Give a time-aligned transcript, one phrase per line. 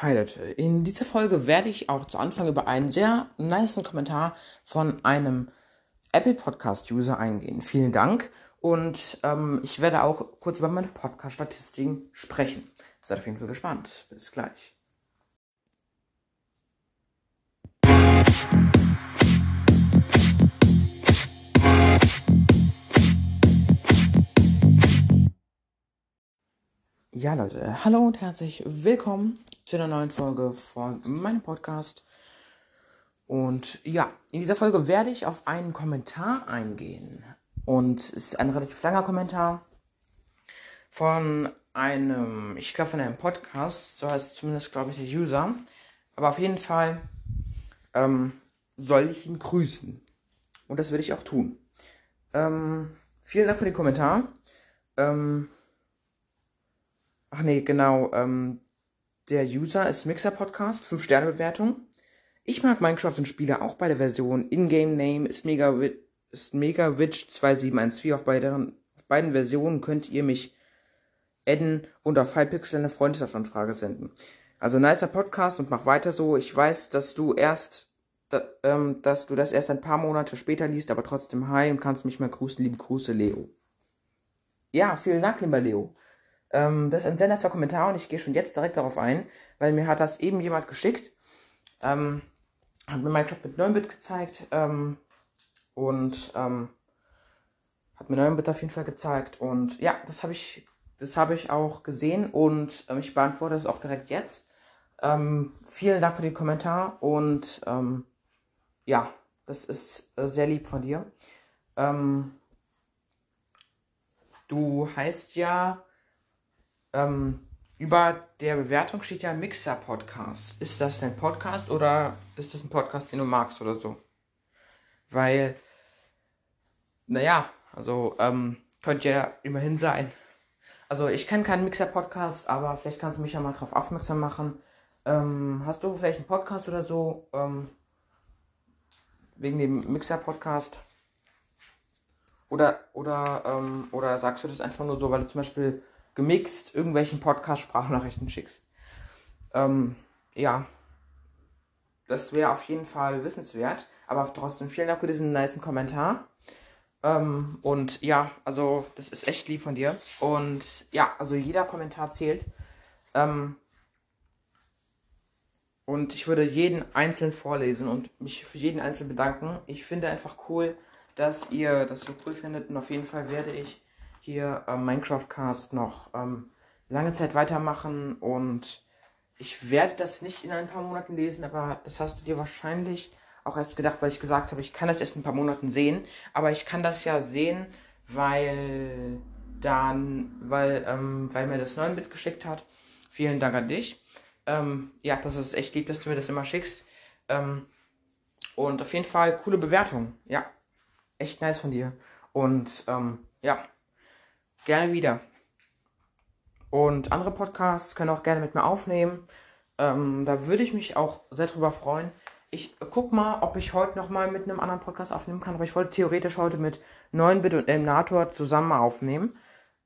[0.00, 4.36] Hi Leute, in dieser Folge werde ich auch zu Anfang über einen sehr nice Kommentar
[4.62, 5.48] von einem
[6.12, 7.62] Apple Podcast User eingehen.
[7.62, 8.30] Vielen Dank
[8.60, 12.70] und ähm, ich werde auch kurz über meine Podcast-Statistiken sprechen.
[13.00, 13.88] Seid auf jeden Fall gespannt.
[14.10, 14.74] Bis gleich.
[27.12, 32.04] Ja, Leute, hallo und herzlich willkommen zu einer neuen Folge von meinem Podcast.
[33.26, 37.24] Und ja, in dieser Folge werde ich auf einen Kommentar eingehen.
[37.64, 39.66] Und es ist ein relativ langer Kommentar
[40.88, 45.54] von einem, ich glaube von einem Podcast, so heißt zumindest, glaube ich, der User.
[46.14, 47.02] Aber auf jeden Fall
[47.92, 48.40] ähm,
[48.76, 50.00] soll ich ihn grüßen.
[50.68, 51.58] Und das werde ich auch tun.
[52.32, 54.28] Ähm, vielen Dank für den Kommentar.
[54.96, 55.50] Ähm,
[57.30, 58.12] Ach nee, genau.
[58.14, 58.60] Ähm,
[59.28, 61.80] der User ist Mixer Podcast, 5 Sterne Bewertung.
[62.44, 64.48] Ich mag Minecraft und spiele auch bei der Version.
[64.50, 65.74] Ingame Name ist Mega
[66.30, 68.12] ist Megawitch 2714.
[68.12, 70.54] Auf beiden, auf beiden Versionen könnt ihr mich
[71.46, 74.12] adden und auf Hypixel eine Freundschaftsanfrage senden.
[74.60, 76.36] Also nicer Podcast und mach weiter so.
[76.36, 77.90] Ich weiß, dass du erst,
[78.28, 81.80] da, ähm, dass du das erst ein paar Monate später liest, aber trotzdem hi und
[81.80, 82.62] kannst mich mal grüßen.
[82.62, 83.50] Liebe Grüße, Leo.
[84.70, 85.96] Ja, vielen Dank, lieber Leo.
[86.50, 89.26] Ähm, das ist ein sehr netter Kommentar und ich gehe schon jetzt direkt darauf ein,
[89.58, 91.12] weil mir hat das eben jemand geschickt.
[91.80, 92.22] Ähm,
[92.86, 94.98] hat mir Minecraft mit 9-Bit gezeigt ähm,
[95.74, 96.68] und ähm,
[97.96, 100.66] hat mir 9-Bit auf jeden Fall gezeigt und ja, das habe ich,
[100.98, 104.48] das habe ich auch gesehen und ähm, ich beantworte es auch direkt jetzt.
[105.02, 107.60] Ähm, vielen Dank für den Kommentar und
[108.88, 109.12] ja,
[109.46, 111.04] das ist äh, sehr lieb von dir.
[114.48, 115.85] Du heißt ja
[116.96, 117.40] ähm,
[117.78, 120.60] über der Bewertung steht ja Mixer Podcast.
[120.62, 123.96] Ist das ein Podcast oder ist das ein Podcast, den du magst oder so?
[125.10, 125.56] Weil,
[127.06, 130.10] naja, also ähm, könnte ja immerhin sein.
[130.88, 134.18] Also ich kenne keinen Mixer Podcast, aber vielleicht kannst du mich ja mal drauf aufmerksam
[134.18, 134.62] machen.
[135.04, 137.28] Ähm, hast du vielleicht einen Podcast oder so?
[137.34, 137.68] Ähm,
[139.36, 140.78] wegen dem Mixer Podcast?
[142.48, 145.82] Oder, oder, ähm, oder sagst du das einfach nur so, weil du zum Beispiel
[146.16, 148.62] gemixt irgendwelchen Podcast-Sprachnachrichten schickst.
[149.54, 149.94] Ähm,
[150.34, 150.66] ja,
[152.08, 153.86] das wäre auf jeden Fall wissenswert.
[154.08, 156.28] Aber trotzdem vielen Dank für diesen nice Kommentar.
[157.02, 160.00] Ähm, und ja, also das ist echt lieb von dir.
[160.18, 162.46] Und ja, also jeder Kommentar zählt.
[163.14, 163.56] Ähm,
[165.84, 169.58] und ich würde jeden einzeln vorlesen und mich für jeden einzeln bedanken.
[169.66, 170.76] Ich finde einfach cool,
[171.14, 172.70] dass ihr das so cool findet.
[172.70, 173.82] Und auf jeden Fall werde ich
[174.26, 176.50] hier ähm, Minecraft Cast noch ähm,
[176.88, 178.82] lange Zeit weitermachen und
[179.38, 183.12] ich werde das nicht in ein paar Monaten lesen, aber das hast du dir wahrscheinlich
[183.44, 185.70] auch erst gedacht, weil ich gesagt habe, ich kann das erst in ein paar Monaten
[185.70, 187.66] sehen, aber ich kann das ja sehen,
[188.08, 189.20] weil
[189.60, 192.64] dann, weil, ähm, weil mir das 9-Bit geschickt hat.
[193.08, 194.02] Vielen Dank an dich.
[194.46, 196.84] Ähm, ja, das ist echt lieb, dass du mir das immer schickst.
[197.28, 197.66] Ähm,
[198.56, 200.14] und auf jeden Fall coole Bewertung.
[200.24, 200.46] Ja,
[201.18, 201.92] echt nice von dir.
[202.32, 203.64] Und ähm, ja
[204.64, 205.20] gerne wieder.
[206.70, 209.24] Und andere Podcasts können auch gerne mit mir aufnehmen.
[209.78, 212.12] Ähm, da würde ich mich auch sehr drüber freuen.
[212.50, 215.74] Ich guck mal, ob ich heute nochmal mit einem anderen Podcast aufnehmen kann, aber ich
[215.76, 216.80] wollte theoretisch heute mit
[217.12, 219.36] 9-Bit und Elnator zusammen aufnehmen.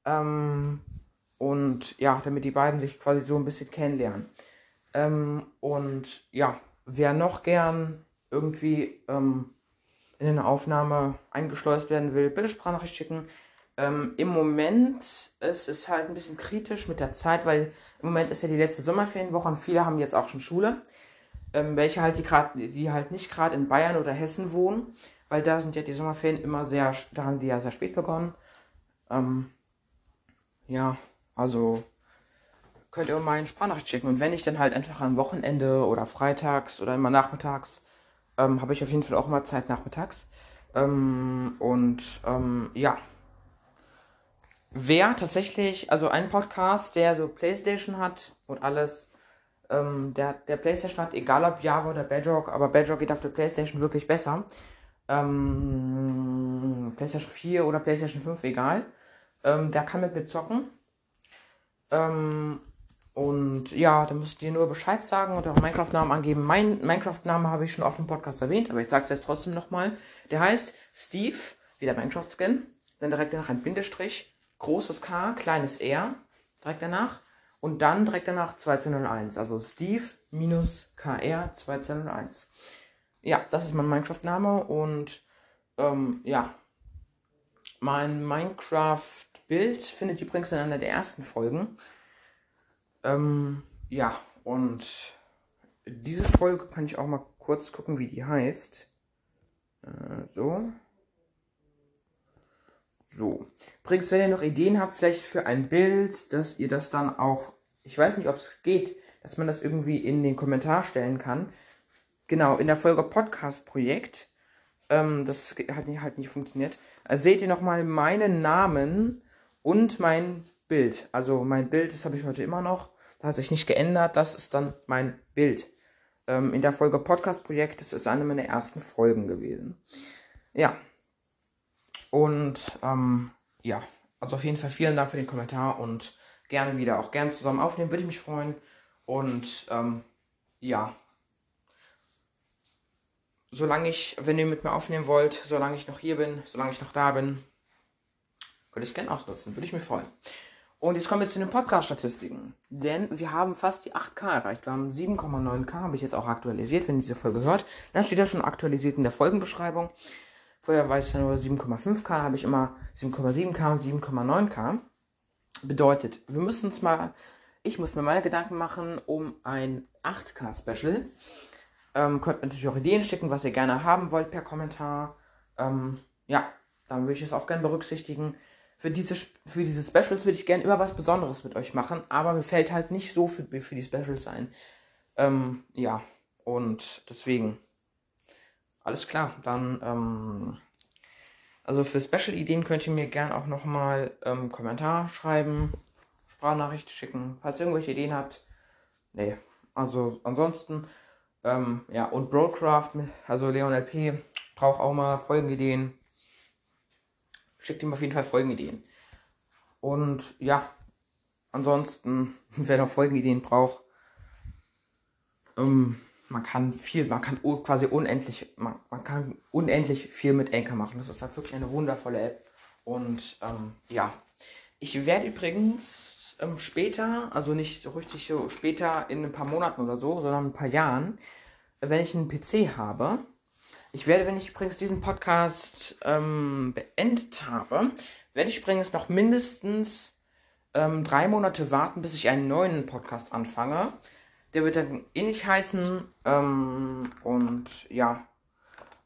[0.05, 0.81] Ähm,
[1.39, 4.29] und ja, damit die beiden sich quasi so ein bisschen kennenlernen.
[4.93, 9.55] Ähm, und ja, wer noch gern irgendwie ähm,
[10.19, 13.27] in eine Aufnahme eingeschleust werden will, bitte Sprachnachricht schicken.
[13.81, 15.03] Ähm, Im Moment
[15.41, 18.59] ist es halt ein bisschen kritisch mit der Zeit, weil im Moment ist ja die
[18.59, 20.83] letzte Sommerferienwoche und viele haben jetzt auch schon Schule.
[21.55, 24.95] Ähm, welche halt die gerade, die halt nicht gerade in Bayern oder Hessen wohnen,
[25.31, 28.35] weil da sind ja die Sommerferien immer sehr, da haben die ja sehr spät begonnen.
[29.09, 29.51] Ähm,
[30.69, 30.99] ja,
[31.35, 31.83] also
[32.91, 34.09] könnt ihr mal eine Sprachnachricht schicken.
[34.09, 37.83] Und wenn ich dann halt einfach am Wochenende oder freitags oder immer nachmittags,
[38.37, 40.27] ähm, habe ich auf jeden Fall auch mal Zeit nachmittags.
[40.75, 42.99] Ähm, und ähm, ja
[44.71, 49.11] wer tatsächlich, also ein Podcast, der so Playstation hat und alles,
[49.69, 53.31] ähm, der, der Playstation hat, egal ob Java oder Bedrock, aber Bedrock geht auf der
[53.31, 54.45] Playstation wirklich besser.
[55.09, 58.87] Ähm, Playstation 4 oder Playstation 5, egal.
[59.43, 60.71] Ähm, der kann mit mir zocken.
[61.91, 62.61] Ähm,
[63.15, 66.45] und ja, da müsst ihr nur Bescheid sagen und auch Minecraft-Namen angeben.
[66.45, 69.53] Mein Minecraft-Name habe ich schon auf dem Podcast erwähnt, aber ich sage es jetzt trotzdem
[69.53, 69.93] nochmal.
[70.31, 71.37] Der heißt Steve,
[71.79, 72.67] wie der Minecraft-Skin,
[73.01, 74.30] dann direkt nach ein Bindestrich,
[74.61, 76.15] großes K, kleines R,
[76.63, 77.19] direkt danach
[77.59, 79.37] und dann direkt danach 2201.
[79.37, 82.47] Also Steve-KR2201.
[83.23, 85.25] Ja, das ist mein Minecraft-Name und
[85.77, 86.55] ähm, ja,
[87.81, 91.77] mein Minecraft-Bild findet übrigens in einer der ersten Folgen.
[93.03, 94.87] Ähm, ja, und
[95.87, 98.91] diese Folge kann ich auch mal kurz gucken, wie die heißt.
[99.83, 100.71] Äh, so.
[103.11, 103.47] So.
[103.83, 107.53] Übrigens, wenn ihr noch Ideen habt, vielleicht für ein Bild, dass ihr das dann auch,
[107.83, 111.53] ich weiß nicht, ob es geht, dass man das irgendwie in den Kommentar stellen kann.
[112.29, 114.29] Genau, in der Folge Podcast-Projekt.
[114.89, 116.79] Ähm, das hat nicht, halt nicht funktioniert.
[117.05, 119.23] Also seht ihr nochmal meinen Namen
[119.63, 121.09] und mein Bild.
[121.13, 122.91] Also mein Bild, das habe ich heute immer noch.
[123.19, 124.17] Das hat sich nicht geändert.
[124.17, 125.69] Das ist dann mein Bild.
[126.27, 129.83] Ähm, in der Folge Podcast-Projekt, das ist eine meiner ersten Folgen gewesen.
[130.53, 130.77] Ja,
[132.11, 133.31] und ähm,
[133.63, 133.83] ja,
[134.19, 136.15] also auf jeden Fall vielen Dank für den Kommentar und
[136.49, 138.55] gerne wieder, auch gerne zusammen aufnehmen, würde ich mich freuen.
[139.07, 140.05] Und ähm,
[140.61, 140.95] ja,
[143.51, 146.81] solange ich, wenn ihr mit mir aufnehmen wollt, solange ich noch hier bin, solange ich
[146.81, 147.43] noch da bin,
[148.71, 150.07] könnt ihr es gerne ausnutzen, würde ich mich freuen.
[150.79, 152.55] Und jetzt kommen wir zu den Podcast-Statistiken.
[152.71, 154.67] Denn wir haben fast die 8K erreicht.
[154.67, 157.67] Wir haben 7,9K, habe ich jetzt auch aktualisiert, wenn ihr diese Folge hört.
[157.93, 159.91] Dann steht ja schon aktualisiert in der Folgenbeschreibung.
[160.63, 164.79] Vorher war es ja nur 7,5K, habe ich immer 7,7K und 7,9K.
[165.63, 167.15] Bedeutet, wir müssen uns mal,
[167.63, 171.07] ich muss mir meine Gedanken machen um ein 8K-Special.
[171.95, 175.17] Ähm, könnt natürlich auch Ideen schicken, was ihr gerne haben wollt per Kommentar.
[175.59, 176.49] Ähm, ja,
[176.89, 178.37] dann würde ich es auch gerne berücksichtigen.
[178.77, 182.33] Für diese, für diese Specials würde ich gerne immer was Besonderes mit euch machen, aber
[182.33, 184.49] mir fällt halt nicht so viel für die Specials ein.
[185.17, 186.03] Ähm, ja,
[186.45, 187.59] und deswegen
[188.85, 190.59] alles klar, dann, ähm,
[191.63, 195.73] also für Special-Ideen könnt ihr mir gern auch nochmal ähm, Kommentar schreiben,
[196.27, 198.45] Sprachnachricht schicken, falls ihr irgendwelche Ideen habt.
[199.13, 199.37] Nee,
[199.75, 200.87] also ansonsten,
[201.45, 202.93] ähm, ja, und Broadcraft,
[203.27, 204.23] also Leon LP,
[204.55, 205.99] braucht auch mal Folgenideen.
[207.59, 208.85] Schickt ihm auf jeden Fall Folgenideen.
[209.81, 210.69] Und ja,
[211.53, 213.83] ansonsten, wer noch Folgenideen braucht,
[215.57, 216.01] ähm,
[216.31, 220.99] man kann viel, man kann quasi unendlich, man, man kann unendlich viel mit Anchor machen.
[220.99, 222.47] Das ist halt wirklich eine wundervolle App.
[222.85, 224.13] Und ähm, ja,
[224.79, 229.83] ich werde übrigens ähm, später, also nicht so richtig so später in ein paar Monaten
[229.83, 231.19] oder so, sondern ein paar Jahren,
[231.81, 233.19] wenn ich einen PC habe,
[233.93, 237.91] ich werde, wenn ich übrigens diesen Podcast ähm, beendet habe,
[238.35, 240.17] werde ich übrigens noch mindestens
[240.75, 243.93] ähm, drei Monate warten, bis ich einen neuen Podcast anfange.
[244.55, 246.05] Der wird dann ähnlich heißen.
[246.25, 248.27] Ähm, und ja.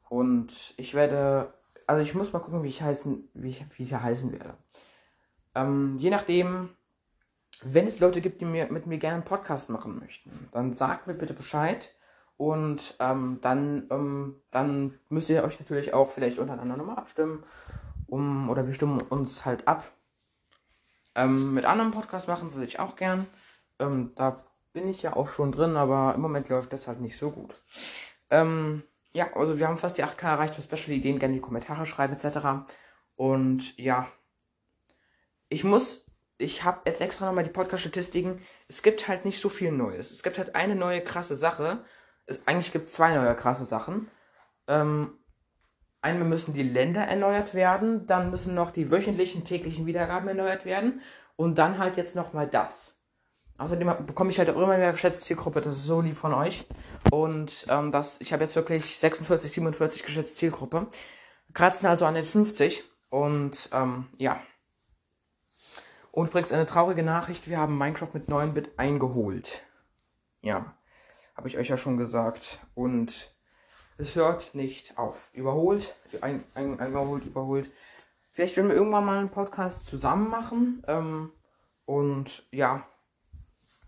[0.08, 1.54] Und ich werde.
[1.86, 4.54] Also ich muss mal gucken, wie ich heißen, wie ich, wie ich heißen werde.
[5.54, 6.70] Ähm, je nachdem,
[7.62, 11.06] wenn es Leute gibt, die mir mit mir gerne einen Podcast machen möchten, dann sagt
[11.06, 11.94] mir bitte Bescheid.
[12.36, 17.44] Und ähm, dann, ähm, dann müsst ihr euch natürlich auch vielleicht untereinander nochmal abstimmen.
[18.06, 19.84] Um, oder wir stimmen uns halt ab.
[21.14, 23.26] Ähm, mit anderen Podcasts machen würde ich auch gern.
[23.78, 27.16] Ähm, da bin ich ja auch schon drin, aber im Moment läuft das halt nicht
[27.16, 27.56] so gut.
[28.28, 28.82] Ähm,
[29.12, 32.12] ja, also wir haben fast die 8K erreicht für Special-Ideen, gerne in die Kommentare schreiben
[32.14, 32.68] etc.
[33.14, 34.08] Und ja,
[35.48, 36.04] ich muss,
[36.36, 38.40] ich habe jetzt extra nochmal die Podcast-Statistiken.
[38.68, 40.10] Es gibt halt nicht so viel Neues.
[40.10, 41.84] Es gibt halt eine neue krasse Sache.
[42.26, 44.10] Es, eigentlich gibt es zwei neue krasse Sachen.
[44.66, 45.18] Ähm,
[46.02, 51.00] einmal müssen die Länder erneuert werden, dann müssen noch die wöchentlichen, täglichen Wiedergaben erneuert werden
[51.36, 52.94] und dann halt jetzt nochmal das.
[53.56, 55.60] Außerdem bekomme ich halt auch immer mehr geschätzte Zielgruppe.
[55.60, 56.66] Das ist so lieb von euch.
[57.12, 60.88] Und ähm, das, ich habe jetzt wirklich 46, 47 geschätzte Zielgruppe.
[61.52, 62.82] Kratzen also an den 50.
[63.10, 64.40] Und ähm, ja.
[66.10, 67.48] Und übrigens eine traurige Nachricht.
[67.48, 69.62] Wir haben Minecraft mit 9-Bit eingeholt.
[70.42, 70.76] Ja.
[71.36, 72.58] Habe ich euch ja schon gesagt.
[72.74, 73.34] Und
[73.98, 75.30] es hört nicht auf.
[75.32, 77.70] Überholt, ein, ein, eingeholt, überholt.
[78.32, 80.82] Vielleicht werden wir irgendwann mal einen Podcast zusammen machen.
[80.88, 81.32] Ähm,
[81.84, 82.84] und ja,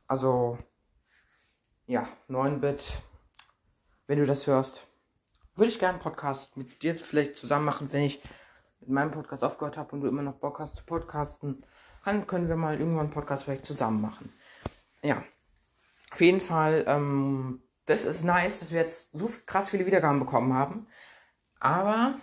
[0.07, 0.59] also,
[1.87, 2.99] ja, 9-Bit,
[4.07, 4.87] wenn du das hörst,
[5.55, 8.23] würde ich gerne einen Podcast mit dir vielleicht zusammen machen, wenn ich
[8.81, 11.65] mit meinem Podcast aufgehört habe und du immer noch Bock hast zu podcasten,
[12.05, 14.33] dann können wir mal irgendwann einen Podcast vielleicht zusammen machen.
[15.03, 15.25] Ja,
[16.13, 20.53] auf jeden Fall, ähm, das ist nice, dass wir jetzt so krass viele Wiedergaben bekommen
[20.53, 20.87] haben.
[21.59, 22.15] Aber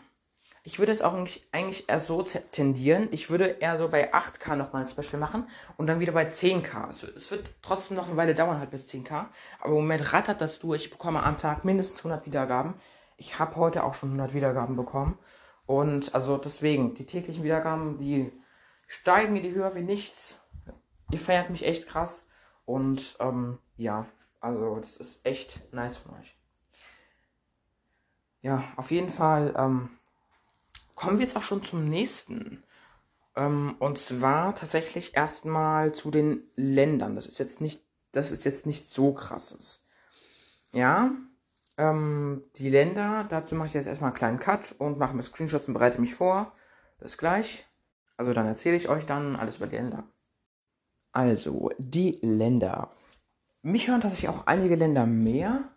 [0.66, 1.14] ich würde es auch
[1.52, 3.10] eigentlich eher so tendieren.
[3.12, 6.90] Ich würde eher so bei 8K nochmal ein Special machen und dann wieder bei 10K.
[6.90, 9.26] Es, es wird trotzdem noch eine Weile dauern, halt bis 10K.
[9.60, 10.86] Aber im Moment rattert das durch.
[10.86, 12.76] Ich bekomme am Tag mindestens 100 Wiedergaben.
[13.18, 15.20] Ich habe heute auch schon 100 Wiedergaben bekommen.
[15.66, 18.32] Und also deswegen, die täglichen Wiedergaben, die
[18.88, 20.40] steigen in die Höhe wie nichts.
[21.12, 22.26] Ihr feiert mich echt krass.
[22.64, 24.06] Und ähm, ja,
[24.40, 26.38] also das ist echt nice von euch.
[28.42, 29.90] Ja, auf jeden Fall ähm,
[31.04, 32.64] kommen wir jetzt auch schon zum nächsten.
[33.36, 37.16] Ähm, und zwar tatsächlich erstmal zu den Ländern.
[37.16, 37.84] Das ist jetzt nicht,
[38.14, 39.86] das ist jetzt nicht so krasses.
[40.72, 41.12] Ja,
[41.78, 45.68] ähm, die Länder, dazu mache ich jetzt erstmal einen kleinen Cut und mache mir Screenshots
[45.68, 46.54] und bereite mich vor.
[47.00, 47.66] Bis gleich.
[48.16, 50.06] Also dann erzähle ich euch dann alles über die Länder.
[51.12, 52.92] Also, die Länder.
[53.62, 55.70] Mich hören tatsächlich auch einige Länder mehr.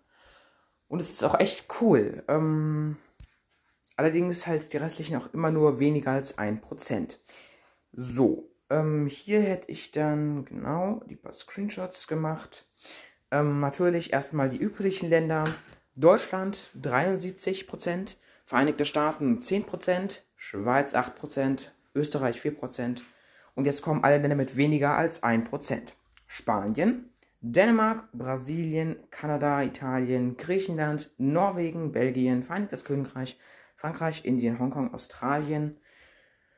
[0.88, 2.24] Und es ist auch echt cool.
[2.28, 2.96] Ähm,
[3.96, 7.18] allerdings halt die restlichen auch immer nur weniger als 1%.
[7.92, 12.66] So, ähm, hier hätte ich dann genau die paar Screenshots gemacht.
[13.30, 15.44] Ähm, natürlich erstmal die üblichen Länder.
[15.94, 23.02] Deutschland 73%, Vereinigte Staaten 10%, Schweiz 8%, Österreich 4%.
[23.54, 25.94] Und jetzt kommen alle Länder mit weniger als 1%.
[26.26, 27.10] Spanien,
[27.40, 33.38] Dänemark, Brasilien, Kanada, Italien, Griechenland, Norwegen, Belgien, Vereinigtes Königreich,
[33.76, 35.78] Frankreich, Indien, Hongkong, Australien,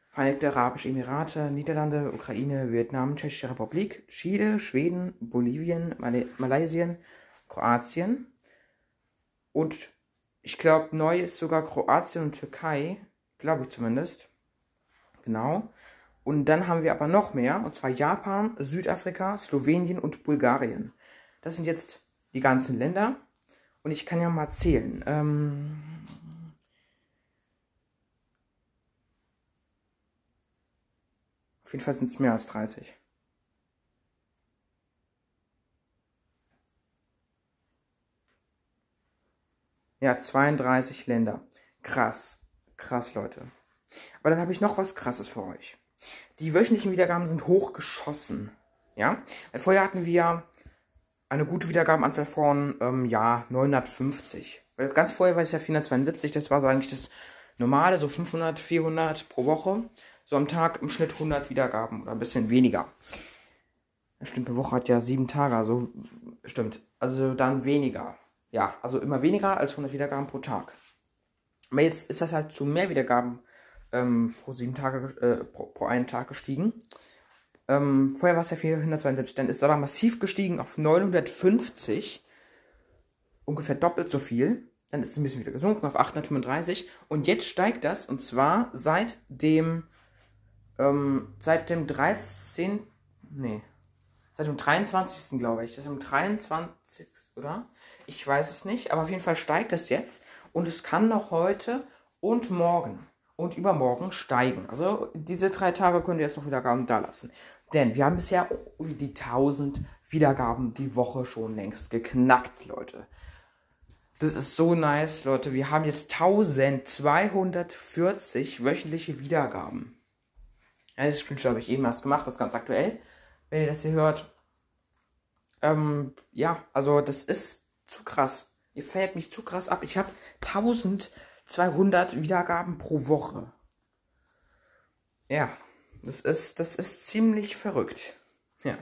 [0.08, 6.96] Vereinigte Arabische Emirate, Niederlande, Ukraine, Vietnam, Tschechische Republik, Chile, Schweden, Bolivien, Mal Malaysia,
[7.48, 8.26] Kroatien
[9.52, 9.90] und
[10.42, 13.04] ich glaube, neu ist sogar Kroatien und Türkei,
[13.38, 14.30] glaube ich zumindest.
[15.24, 15.68] Genau.
[16.24, 20.92] Und dann haben wir aber noch mehr, und zwar Japan, Südafrika, Slowenien und Bulgarien.
[21.40, 22.02] Das sind jetzt
[22.34, 23.16] die ganzen Länder.
[23.82, 25.02] Und ich kann ja mal zählen.
[25.06, 25.78] Ähm,
[31.68, 32.96] Auf jeden Fall sind es mehr als 30.
[40.00, 41.42] Ja, 32 Länder.
[41.82, 42.38] Krass.
[42.78, 43.52] Krass, Leute.
[44.20, 45.76] Aber dann habe ich noch was Krasses für euch.
[46.38, 48.50] Die wöchentlichen Wiedergaben sind hochgeschossen.
[48.96, 49.22] Ja?
[49.52, 50.44] Weil vorher hatten wir
[51.28, 54.62] eine gute Wiedergabenanzahl von, ähm, ja, 950.
[54.76, 57.10] Weil ganz vorher war es ja 472, das war so eigentlich das
[57.58, 59.84] normale, so 500, 400 pro Woche
[60.28, 62.92] so am Tag im Schnitt 100 Wiedergaben oder ein bisschen weniger.
[64.20, 65.90] Stimmt, eine Woche hat ja sieben Tage, also
[66.44, 66.82] stimmt.
[66.98, 68.18] Also dann weniger.
[68.50, 70.72] Ja, also immer weniger als 100 Wiedergaben pro Tag.
[71.70, 73.40] Aber jetzt ist das halt zu mehr Wiedergaben
[73.90, 76.74] ähm, pro sieben Tage, äh, pro, pro einen Tag gestiegen.
[77.66, 82.22] Ähm, vorher war es ja 472, dann ist es aber massiv gestiegen auf 950.
[83.46, 84.68] Ungefähr doppelt so viel.
[84.90, 86.88] Dann ist es ein bisschen wieder gesunken auf 835.
[87.08, 89.84] Und jetzt steigt das, und zwar seit dem
[90.78, 92.80] ähm, seit dem 13.
[93.30, 93.62] Nee.
[94.34, 95.38] Seit dem 23.
[95.38, 95.74] glaube ich.
[95.74, 97.08] Das ist dem 23.
[97.36, 97.66] oder?
[98.06, 101.30] Ich weiß es nicht, aber auf jeden Fall steigt es jetzt und es kann noch
[101.30, 101.86] heute
[102.20, 103.06] und morgen
[103.36, 104.68] und übermorgen steigen.
[104.68, 107.32] Also diese drei Tage könnt ihr jetzt noch Wiedergaben da lassen.
[107.74, 113.06] Denn wir haben bisher die 1000 Wiedergaben die Woche schon längst geknackt, Leute.
[114.20, 115.52] Das ist so nice, Leute.
[115.52, 119.97] Wir haben jetzt 1240 wöchentliche Wiedergaben.
[120.98, 123.00] Ja, das Screenshot habe ich eben erst gemacht, das ist ganz aktuell.
[123.50, 124.34] Wenn ihr das hier hört.
[125.62, 128.52] Ähm, ja, also das ist zu krass.
[128.74, 129.84] Ihr fällt mich zu krass ab.
[129.84, 130.10] Ich habe
[130.42, 133.52] 1200 Wiedergaben pro Woche.
[135.28, 135.56] Ja,
[136.02, 138.14] das ist, das ist ziemlich verrückt.
[138.64, 138.76] Ja.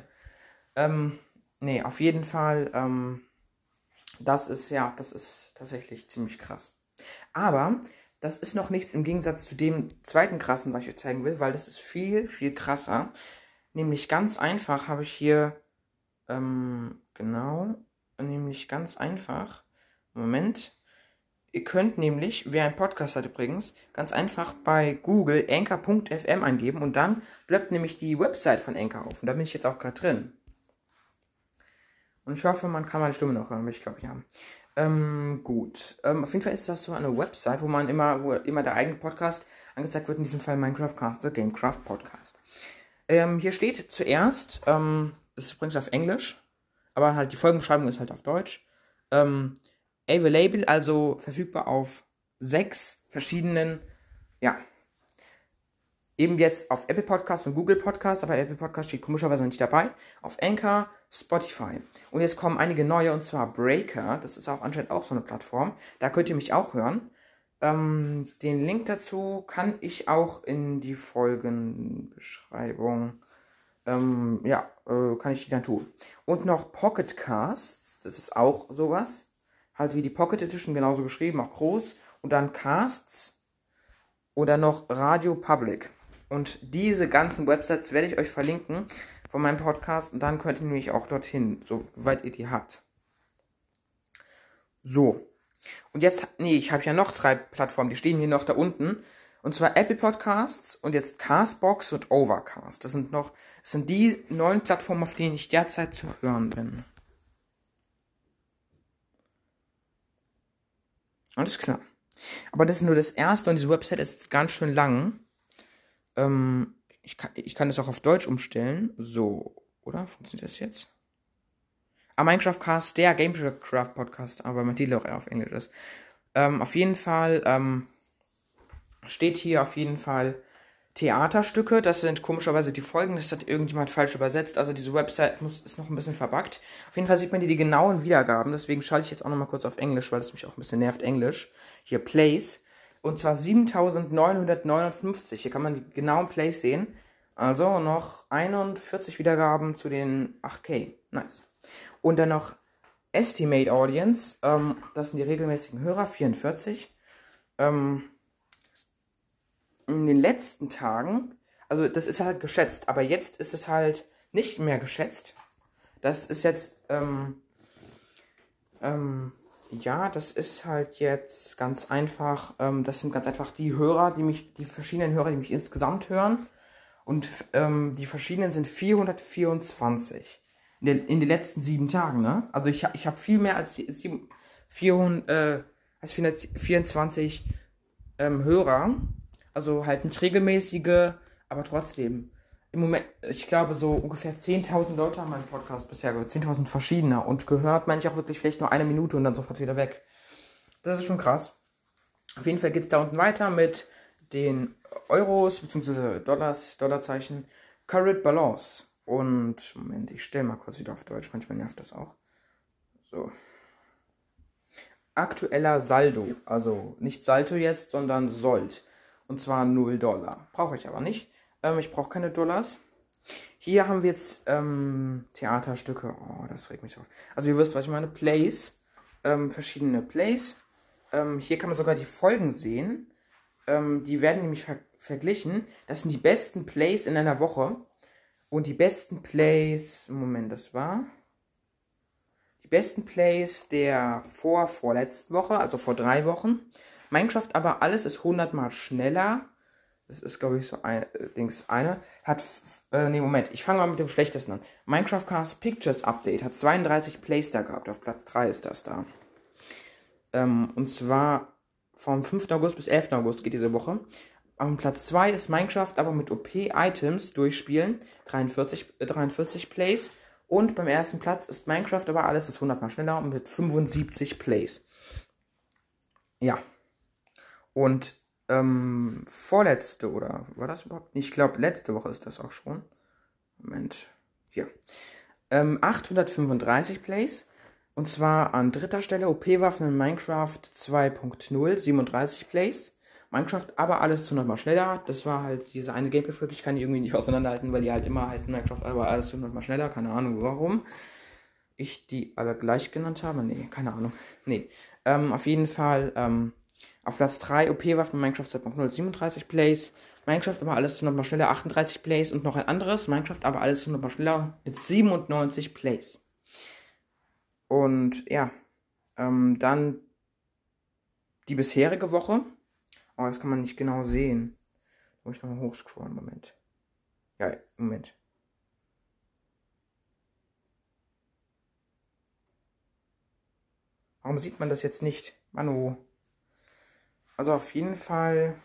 [0.74, 1.18] Ähm,
[1.60, 3.26] nee, auf jeden Fall, ähm,
[4.20, 6.78] das ist, ja, das ist tatsächlich ziemlich krass.
[7.34, 7.80] Aber
[8.20, 11.40] das ist noch nichts im Gegensatz zu dem zweiten krassen, was ich euch zeigen will,
[11.40, 13.12] weil das ist viel, viel krasser.
[13.72, 15.60] Nämlich ganz einfach habe ich hier,
[16.28, 17.74] ähm, genau,
[18.18, 19.64] nämlich ganz einfach,
[20.14, 20.76] Moment,
[21.56, 26.96] Ihr könnt nämlich, wer einen Podcast hat übrigens, ganz einfach bei Google anchor.fm eingeben und
[26.96, 29.22] dann bleibt nämlich die Website von Anchor auf.
[29.22, 30.34] Und da bin ich jetzt auch gerade drin.
[32.26, 34.14] Und ich hoffe, man kann meine Stimme noch hören, ich glaube ja.
[34.76, 35.96] Ähm, gut.
[36.04, 38.74] Ähm, auf jeden Fall ist das so eine Website, wo man immer, wo immer der
[38.74, 42.38] eigene Podcast angezeigt wird, in diesem Fall Minecraft Cast, der Gamecraft Podcast.
[43.08, 46.42] Ähm, hier steht zuerst, ähm, ist übrigens auf Englisch,
[46.94, 48.66] aber halt die Folgenbeschreibung ist halt auf Deutsch.
[49.10, 49.54] Ähm,
[50.08, 52.04] available, also verfügbar auf
[52.38, 53.80] sechs verschiedenen,
[54.40, 54.58] ja,
[56.18, 59.90] eben jetzt auf Apple Podcast und Google Podcast, aber Apple Podcast steht komischerweise nicht dabei,
[60.22, 61.82] auf Anchor, Spotify.
[62.10, 65.22] Und jetzt kommen einige neue, und zwar Breaker, das ist auch anscheinend auch so eine
[65.22, 67.10] Plattform, da könnt ihr mich auch hören.
[67.60, 73.20] Ähm, den Link dazu kann ich auch in die Folgenbeschreibung,
[73.86, 75.86] ähm, ja, äh, kann ich die dann tun.
[76.24, 79.30] Und noch Pocket Casts, das ist auch sowas,
[79.74, 81.96] halt wie die Pocket Edition, genauso geschrieben, auch groß.
[82.20, 83.42] Und dann Casts
[84.34, 85.90] oder noch Radio Public.
[86.28, 88.86] Und diese ganzen Websites werde ich euch verlinken.
[89.28, 92.82] von meinem Podcast und dann könnt ihr nämlich auch dorthin, soweit ihr die habt.
[94.82, 95.28] So.
[95.92, 99.02] Und jetzt, nee, ich habe ja noch drei Plattformen, die stehen hier noch da unten.
[99.42, 102.84] Und zwar Apple Podcasts und jetzt Castbox und Overcast.
[102.84, 106.84] Das sind noch, das sind die neuen Plattformen, auf denen ich derzeit zu hören bin.
[111.34, 111.80] Alles klar.
[112.52, 115.20] Aber das ist nur das erste und diese Website ist ganz schön lang.
[116.16, 118.92] Ähm, ich, kann, ich kann das auch auf Deutsch umstellen.
[118.98, 120.06] So, oder?
[120.06, 120.88] Funktioniert das jetzt?
[122.16, 125.70] Ah, Minecraft Cast, der Gamecraft Podcast, aber mein Titel auch eher auf Englisch ist.
[126.34, 127.88] Ähm, auf jeden Fall, ähm,
[129.06, 130.42] steht hier auf jeden Fall
[130.94, 131.82] Theaterstücke.
[131.82, 133.16] Das sind komischerweise die Folgen.
[133.16, 134.56] Das hat irgendjemand falsch übersetzt.
[134.56, 136.60] Also diese Website muss, ist noch ein bisschen verbuggt.
[136.88, 138.52] Auf jeden Fall sieht man hier die genauen Wiedergaben.
[138.52, 140.78] Deswegen schalte ich jetzt auch nochmal kurz auf Englisch, weil das mich auch ein bisschen
[140.78, 141.50] nervt, Englisch.
[141.84, 142.62] Hier Plays.
[143.06, 145.40] Und zwar 7959.
[145.40, 146.88] Hier kann man die genauen Plays sehen.
[147.36, 150.94] Also noch 41 Wiedergaben zu den 8K.
[151.12, 151.44] Nice.
[152.02, 152.56] Und dann noch
[153.12, 154.34] Estimate Audience.
[154.42, 156.92] Ähm, das sind die regelmäßigen Hörer, 44.
[157.58, 158.02] Ähm,
[159.86, 161.36] in den letzten Tagen,
[161.68, 165.36] also das ist halt geschätzt, aber jetzt ist es halt nicht mehr geschätzt.
[166.00, 167.40] Das ist jetzt, ähm,
[168.82, 169.30] ähm,
[169.70, 174.22] ja, das ist halt jetzt ganz einfach, ähm, das sind ganz einfach die Hörer, die
[174.22, 176.46] mich, die verschiedenen Hörer, die mich insgesamt hören.
[177.04, 180.42] Und ähm, die verschiedenen sind 424
[180.80, 182.48] in den, in den letzten sieben Tagen, ne?
[182.52, 184.28] Also ich, ich habe viel mehr als, sieben,
[184.68, 185.64] 400, äh,
[186.00, 187.44] als 424
[188.18, 188.96] ähm, Hörer
[189.56, 191.14] also halt nicht regelmäßige,
[191.48, 192.30] aber trotzdem.
[192.72, 196.30] Im Moment, ich glaube, so ungefähr 10.000 Leute haben meinen Podcast bisher gehört.
[196.30, 197.22] 10.000 verschiedene.
[197.22, 200.02] Und gehört meine ich auch wirklich vielleicht nur eine Minute und dann sofort wieder weg.
[200.82, 201.56] Das ist schon krass.
[202.36, 203.86] Auf jeden Fall geht es da unten weiter mit
[204.32, 204.74] den
[205.08, 206.20] Euros bzw.
[206.20, 207.46] Dollars, Dollarzeichen
[207.86, 208.84] Current Balance.
[209.04, 211.30] Und Moment, ich stelle mal kurz wieder auf Deutsch.
[211.32, 212.14] Manchmal nervt das auch.
[213.00, 213.30] So.
[215.14, 216.34] Aktueller Saldo.
[216.44, 218.84] Also nicht Salto jetzt, sondern Sold.
[219.28, 220.48] Und zwar 0 Dollar.
[220.52, 221.30] Brauche ich aber nicht.
[221.62, 222.78] Ähm, ich brauche keine Dollars.
[223.58, 226.14] Hier haben wir jetzt ähm, Theaterstücke.
[226.20, 227.06] Oh, das regt mich auf.
[227.34, 228.06] Also ihr wisst, was ich meine.
[228.06, 228.78] Plays.
[229.24, 230.56] Ähm, verschiedene Plays.
[231.12, 233.10] Ähm, hier kann man sogar die Folgen sehen.
[233.66, 235.66] Ähm, die werden nämlich ver verglichen.
[235.86, 237.76] Das sind die besten Plays in einer Woche.
[238.48, 240.08] Und die besten Plays.
[240.08, 241.04] Moment, das war.
[242.64, 246.60] Die besten Plays der vor vorletzten Woche, also vor drei Wochen.
[247.10, 249.48] Minecraft aber alles ist 100 mal schneller.
[250.08, 252.00] Das ist, glaube ich, so ein äh, Dings eine.
[252.22, 252.44] Hat,
[252.92, 254.60] äh, nee, Moment, ich fange mal mit dem schlechtesten an.
[254.84, 257.88] Minecraft Cast Pictures Update hat 32 Plays da gehabt.
[257.88, 259.04] Auf Platz 3 ist das da.
[260.32, 261.56] Ähm, und zwar
[261.94, 262.50] vom 5.
[262.52, 263.12] August bis 11.
[263.12, 264.00] August geht diese Woche.
[264.58, 268.00] Am Platz 2 ist Minecraft aber mit OP-Items durchspielen.
[268.26, 270.12] 43, äh, 43 Plays.
[270.46, 274.38] Und beim ersten Platz ist Minecraft aber alles ist 100 mal schneller und mit 75
[274.38, 274.86] Plays.
[276.38, 276.58] Ja.
[277.72, 278.14] Und
[278.48, 281.10] ähm, vorletzte oder war das überhaupt?
[281.14, 282.82] Ich glaube, letzte Woche ist das auch schon.
[283.58, 284.08] Moment.
[284.48, 284.68] Hier.
[285.50, 287.46] Ähm, 835 Plays.
[287.94, 292.96] Und zwar an dritter Stelle OP-Waffen in Minecraft 2.0, 37 Plays.
[293.30, 295.02] Minecraft aber alles 100 mal schneller.
[295.06, 296.54] Das war halt diese eine Gameplay-Folge.
[296.54, 299.52] Ich kann die irgendwie nicht auseinanderhalten, weil die halt immer heißen Minecraft aber alles 100
[299.52, 299.88] mal schneller.
[299.88, 300.84] Keine Ahnung warum.
[301.76, 303.42] Ich die alle gleich genannt habe.
[303.42, 304.12] Nee, keine Ahnung.
[304.44, 304.68] Nee.
[305.04, 306.52] Ähm, auf jeden Fall, ähm,
[307.04, 309.92] auf Platz 3 OP-Waffen Minecraft 2.0 37 Plays.
[310.26, 313.08] Minecraft aber alles nochmal schneller 38 Plays und noch ein anderes.
[313.08, 316.20] Minecraft aber alles nochmal schneller mit 97 Plays.
[317.68, 318.50] Und ja,
[319.16, 320.00] ähm, dann
[321.48, 322.42] die bisherige Woche.
[323.16, 324.56] Oh, das kann man nicht genau sehen.
[325.24, 326.54] Muss ich nochmal hochscrollen, Moment.
[327.38, 328.14] Ja, Moment.
[334.22, 335.34] Warum sieht man das jetzt nicht?
[335.52, 335.96] Manu.
[337.36, 338.60] Also auf jeden Fall.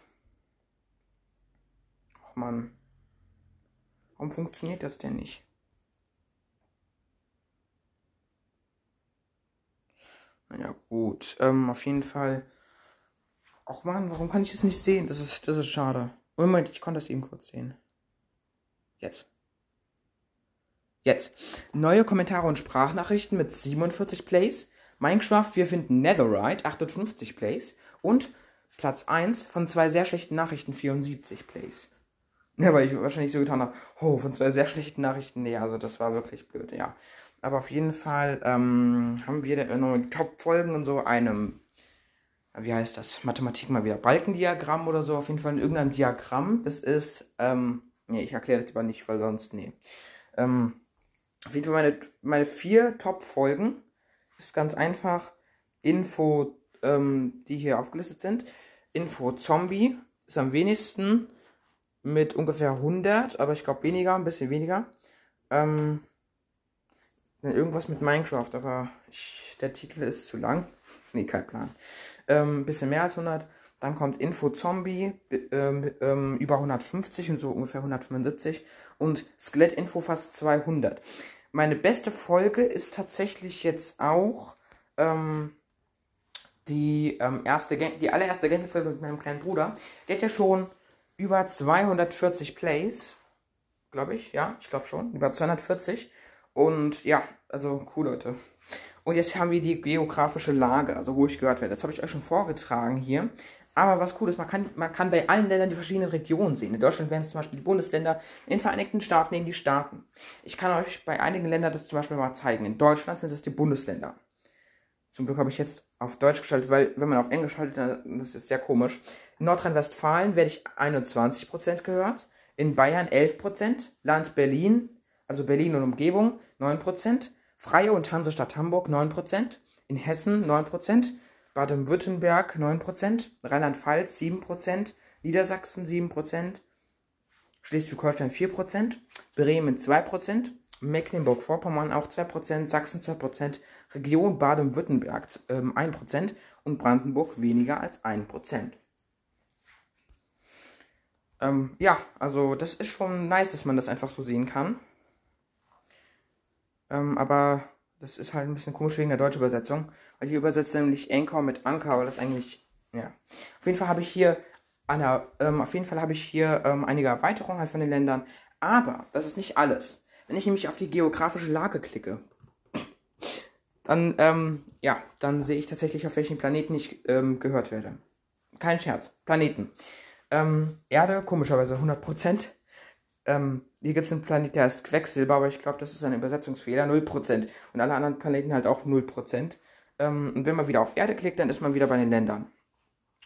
[2.25, 2.77] Ach man.
[4.13, 5.43] Warum funktioniert das denn nicht?
[10.49, 11.37] Naja, gut.
[11.39, 12.45] Ähm, auf jeden Fall.
[13.65, 15.07] Ach man, warum kann ich es nicht sehen?
[15.07, 16.11] Das ist, das ist schade.
[16.35, 17.75] Moment, ich konnte das eben kurz sehen.
[18.99, 19.29] Jetzt.
[21.03, 21.33] Jetzt.
[21.73, 24.69] Neue Kommentare und Sprachnachrichten mit 47 Plays.
[24.99, 27.75] Minecraft, wir finden Netherite, 58 Plays.
[28.01, 28.31] Und
[28.81, 31.91] Platz 1 von zwei sehr schlechten Nachrichten 74 Plays.
[32.57, 35.77] Ja, weil ich wahrscheinlich so getan habe, oh, von zwei sehr schlechten Nachrichten, nee, also
[35.77, 36.95] das war wirklich blöd, ja.
[37.41, 41.59] Aber auf jeden Fall ähm, haben wir noch die Top-Folgen in so einem,
[42.57, 46.63] wie heißt das, Mathematik mal wieder, Balkendiagramm oder so, auf jeden Fall in irgendeinem Diagramm.
[46.63, 49.73] Das ist, ähm, nee, ich erkläre das lieber nicht, weil sonst, nee.
[50.37, 50.81] Ähm,
[51.45, 53.83] auf jeden Fall meine, meine vier Top-Folgen
[54.39, 55.31] ist ganz einfach.
[55.83, 58.45] Info, ähm, die hier aufgelistet sind.
[58.93, 61.27] Info Zombie ist am wenigsten
[62.03, 64.85] mit ungefähr 100, aber ich glaube weniger, ein bisschen weniger.
[65.49, 66.03] Ähm,
[67.41, 70.67] irgendwas mit Minecraft, aber ich, der Titel ist zu lang.
[71.13, 71.75] Nee, kein Plan.
[72.27, 73.47] Ähm, bisschen mehr als 100.
[73.79, 75.13] Dann kommt Info Zombie,
[75.51, 78.63] ähm, ähm, über 150 und so ungefähr 175.
[78.97, 81.01] Und Skelett Info fast 200.
[81.51, 84.55] Meine beste Folge ist tatsächlich jetzt auch
[84.97, 85.55] ähm,
[86.71, 89.75] die ähm, erste Gang die allererste Gang-Folge mit meinem kleinen Bruder.
[90.07, 90.67] Der hat ja schon
[91.17, 93.17] über 240 Plays.
[93.91, 95.11] Glaube ich, ja, ich glaube schon.
[95.11, 96.11] Über 240.
[96.53, 98.35] Und ja, also cool, Leute.
[99.03, 101.73] Und jetzt haben wir die geografische Lage, also wo ich gehört werde.
[101.73, 103.29] Das habe ich euch schon vorgetragen hier.
[103.73, 106.73] Aber was cool ist, man kann, man kann bei allen Ländern die verschiedenen Regionen sehen.
[106.73, 110.03] In Deutschland wären es zum Beispiel die Bundesländer, in den Vereinigten Staaten eben die Staaten.
[110.43, 112.65] Ich kann euch bei einigen Ländern das zum Beispiel mal zeigen.
[112.65, 114.15] In Deutschland sind es die Bundesländer.
[115.11, 118.17] Zum Glück habe ich jetzt auf Deutsch geschaltet, weil wenn man auf Englisch schaltet, dann
[118.17, 118.99] das ist sehr komisch.
[119.39, 126.39] In Nordrhein-Westfalen werde ich 21% gehört, in Bayern 11%, Land Berlin, also Berlin und Umgebung
[126.59, 131.13] 9%, Freie und Hansestadt Hamburg 9%, in Hessen 9%,
[131.53, 134.93] Baden-Württemberg 9%, Rheinland-Pfalz 7%,
[135.23, 136.53] Niedersachsen 7%,
[137.61, 138.95] Schleswig-Holstein 4%,
[139.35, 143.61] Bremen 2%, Mecklenburg-Vorpommern auch 2%, Sachsen 2%,
[143.93, 148.73] Region Baden-Württemberg ähm, 1% und Brandenburg weniger als 1%.
[151.39, 154.79] Ähm, ja, also das ist schon nice, dass man das einfach so sehen kann.
[156.89, 157.63] Ähm, aber
[157.99, 159.91] das ist halt ein bisschen komisch wegen der deutschen Übersetzung.
[160.19, 163.13] Weil hier übersetzt nämlich Anchor mit Anker, weil das eigentlich, ja.
[163.59, 164.37] Auf jeden Fall habe ich hier,
[164.87, 168.25] Anna, ähm, auf jeden Fall habe ich hier ähm, einige Erweiterungen halt von den Ländern.
[168.59, 170.00] Aber das ist nicht alles.
[170.31, 172.19] Wenn ich nämlich auf die geografische Lage klicke,
[173.83, 177.97] dann, ähm, ja, dann sehe ich tatsächlich, auf welchen Planeten ich ähm, gehört werde.
[178.57, 179.13] Kein Scherz.
[179.25, 179.71] Planeten.
[180.29, 182.47] Ähm, Erde, komischerweise 100%.
[183.25, 186.13] Ähm, hier gibt es einen Planet, der heißt Quecksilber, aber ich glaube, das ist ein
[186.13, 187.49] Übersetzungsfehler, 0%.
[187.73, 189.57] Und alle anderen Planeten halt auch 0%.
[189.99, 192.49] Ähm, und wenn man wieder auf Erde klickt, dann ist man wieder bei den Ländern.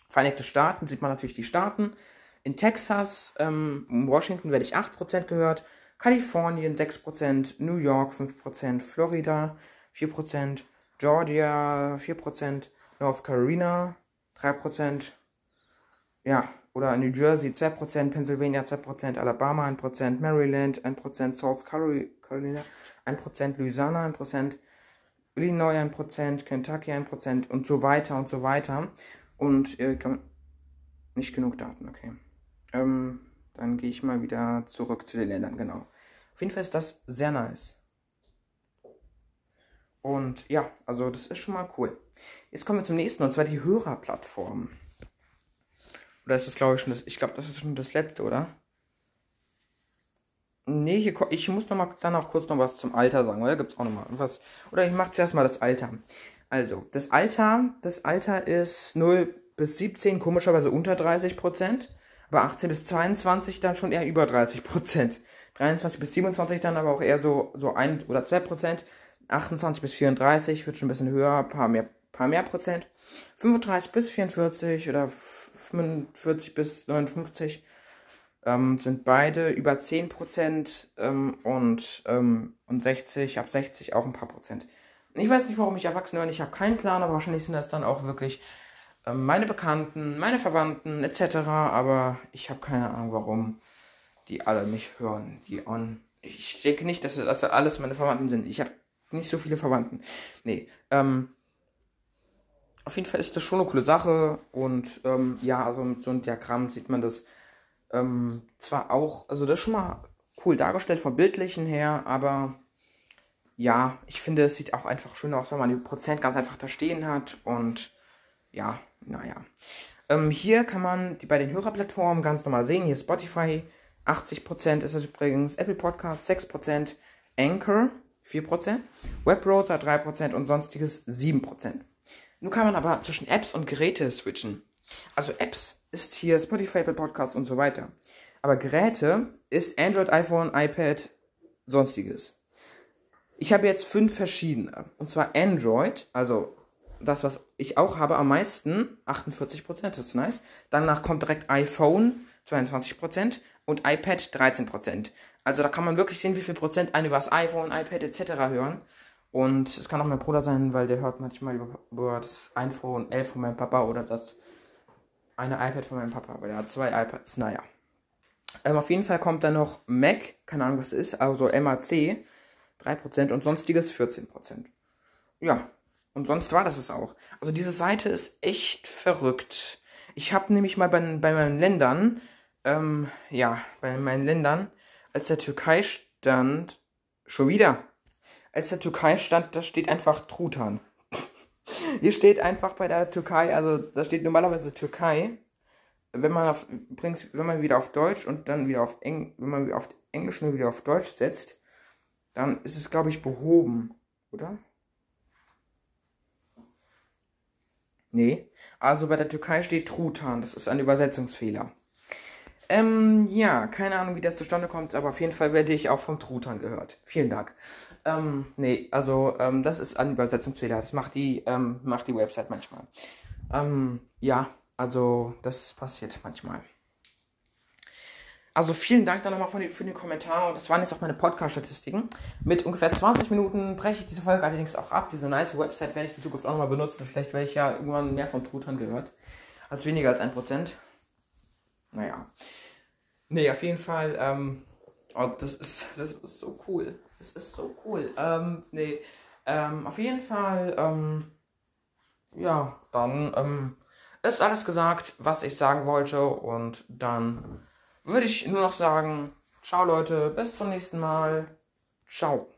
[0.10, 1.94] Vereinigte Staaten sieht man natürlich die Staaten.
[2.42, 5.64] In Texas, ähm, Washington werde ich 8% gehört.
[5.98, 9.58] Kalifornien 6%, New York 5%, Florida
[9.94, 10.64] 4%,
[11.00, 13.96] Georgia 4%, North Carolina
[14.40, 15.14] 3%,
[16.24, 22.66] ja, oder New Jersey 2%, Pennsylvania 2%, Alabama 1%, Maryland 1%, South Carolina
[23.06, 24.58] 1%, Louisiana 1%,
[25.36, 28.90] Illinois 1%, Kentucky 1% und so weiter und so weiter.
[29.38, 29.98] Und äh,
[31.16, 32.14] nicht genug Daten, okay.
[32.74, 33.20] Ähm,
[33.58, 35.88] dann gehe ich mal wieder zurück zu den Ländern, genau.
[36.34, 37.82] Auf jeden Fall ist das sehr nice.
[40.02, 41.98] Und ja, also das ist schon mal cool.
[42.52, 44.70] Jetzt kommen wir zum nächsten, und zwar die Hörerplattform.
[46.26, 47.04] Oder ist das, glaube ich, schon das.
[47.06, 48.48] Ich glaube, das ist schon das letzte, oder?
[50.68, 53.56] Nee, hier, ich muss noch mal dann auch kurz noch was zum Alter sagen, oder?
[53.56, 54.42] Gibt es auch noch mal was?
[54.72, 55.94] Oder ich mache zuerst mal das Alter.
[56.50, 61.96] Also, das Alter, das Alter ist 0 bis 17, komischerweise unter 30 Prozent.
[62.36, 65.22] Aber 18 bis 22 dann schon eher über 30 Prozent.
[65.54, 68.84] 23 bis 27 dann aber auch eher so, so 1 oder 2 Prozent.
[69.30, 72.90] 28 bis 34 wird schon ein bisschen höher, paar mehr, paar mehr Prozent.
[73.38, 77.64] 35 bis 44 oder 45 bis 59
[78.46, 84.28] ähm, sind beide über 10% ähm, und, ähm, und 60, ab 60 auch ein paar
[84.28, 84.68] Prozent.
[85.14, 87.70] Ich weiß nicht, warum ich erwachsen bin, ich habe keinen Plan, aber wahrscheinlich sind das
[87.70, 88.42] dann auch wirklich
[89.14, 91.36] meine Bekannten, meine Verwandten etc.
[91.48, 93.62] Aber ich habe keine Ahnung, warum
[94.28, 95.42] die alle mich hören.
[95.48, 96.02] Die on.
[96.22, 98.48] Ich denke nicht, dass das alles meine Verwandten sind.
[98.48, 98.72] Ich habe
[99.12, 100.02] nicht so viele Verwandten.
[100.44, 100.68] Nee.
[100.90, 101.30] Ähm,
[102.84, 106.12] auf jeden Fall ist das schon eine coole Sache und ähm, ja, also mit so
[106.12, 107.26] einem Diagramm sieht man das
[107.92, 110.04] ähm, zwar auch, also das ist schon mal
[110.46, 112.60] cool dargestellt vom Bildlichen her, aber
[113.58, 116.58] ja, ich finde, es sieht auch einfach schön aus, wenn man die Prozent ganz einfach
[116.58, 117.92] da stehen hat und
[118.52, 119.46] ja, naja.
[120.10, 122.86] Ähm, hier kann man die bei den Hörerplattformen ganz normal sehen.
[122.86, 123.64] Hier Spotify
[124.06, 126.96] 80% ist es übrigens, Apple Podcast 6%,
[127.38, 127.90] Anchor
[128.28, 128.80] 4%,
[129.24, 131.82] Webbrowser 3% und sonstiges 7%.
[132.40, 134.62] Nun kann man aber zwischen Apps und Geräte switchen.
[135.16, 137.92] Also Apps ist hier Spotify, Apple Podcast und so weiter.
[138.42, 141.10] Aber Geräte ist Android, iPhone, iPad,
[141.66, 142.40] sonstiges.
[143.38, 144.86] Ich habe jetzt fünf verschiedene.
[144.98, 146.56] Und zwar Android, also
[147.06, 150.42] das, was ich auch habe, am meisten, 48%, das ist nice.
[150.70, 155.12] Danach kommt direkt iPhone, 22%, und iPad 13%.
[155.44, 158.34] Also da kann man wirklich sehen, wie viel Prozent ein über das iPhone, iPad etc.
[158.36, 158.82] hören.
[159.32, 163.12] Und es kann auch mein Bruder sein, weil der hört manchmal über, über das iPhone
[163.12, 164.38] 11 von meinem Papa oder das
[165.36, 167.38] eine iPad von meinem Papa, weil er hat zwei iPads.
[167.38, 167.62] Naja.
[168.64, 172.24] Ähm, auf jeden Fall kommt dann noch Mac, keine Ahnung was es ist, also MAC
[172.82, 174.66] 3% und sonstiges 14%.
[175.42, 175.70] Ja,
[176.16, 177.14] und sonst war das es auch.
[177.42, 179.84] Also diese Seite ist echt verrückt.
[180.16, 182.22] Ich habe nämlich mal bei, bei meinen Ländern,
[182.64, 184.72] ähm, ja, bei meinen Ländern,
[185.14, 186.82] als der Türkei stand,
[187.26, 187.84] schon wieder,
[188.54, 190.80] als der Türkei stand, da steht einfach Truthahn.
[192.00, 195.38] Hier steht einfach bei der Türkei, also da steht normalerweise Türkei.
[196.14, 199.74] Wenn man auf, wenn man wieder auf Deutsch und dann wieder auf Eng, wenn man
[199.74, 201.60] auf Englisch nur wieder auf Deutsch setzt,
[202.34, 204.00] dann ist es glaube ich behoben,
[204.32, 204.58] oder?
[208.16, 208.50] Nee.
[208.80, 210.40] Also bei der Türkei steht Truthahn.
[210.40, 211.72] Das ist ein Übersetzungsfehler.
[212.70, 216.00] Ähm, ja, keine Ahnung, wie das zustande kommt, aber auf jeden Fall werde ich auch
[216.00, 216.98] vom Truthahn gehört.
[217.04, 217.54] Vielen Dank.
[218.06, 220.80] Ähm, nee, also, ähm, das ist ein Übersetzungsfehler.
[220.80, 222.88] Das macht die, ähm, macht die Website manchmal.
[223.54, 226.62] Ähm, ja, also, das passiert manchmal.
[228.56, 231.14] Also vielen Dank dann nochmal für, für den Kommentar und das waren jetzt auch meine
[231.14, 232.08] Podcast-Statistiken.
[232.42, 235.10] Mit ungefähr 20 Minuten breche ich diese Folge allerdings auch ab.
[235.12, 237.06] Diese nice Website werde ich in Zukunft auch nochmal benutzen.
[237.06, 239.12] Vielleicht werde ich ja irgendwann mehr von Truthahn gehört.
[239.70, 240.72] Als weniger als 1%.
[241.92, 242.32] Naja.
[243.28, 244.64] Nee, auf jeden Fall, ähm,
[245.14, 246.98] oh, das ist, das ist so cool.
[247.20, 248.14] Das ist so cool.
[248.16, 249.02] Ähm, nee,
[249.46, 251.30] ähm, auf jeden Fall, ähm,
[252.32, 253.78] ja, dann, ähm,
[254.24, 257.65] ist alles gesagt, was ich sagen wollte und dann
[258.06, 261.58] würde ich nur noch sagen, ciao Leute, bis zum nächsten Mal.
[262.08, 262.55] Ciao.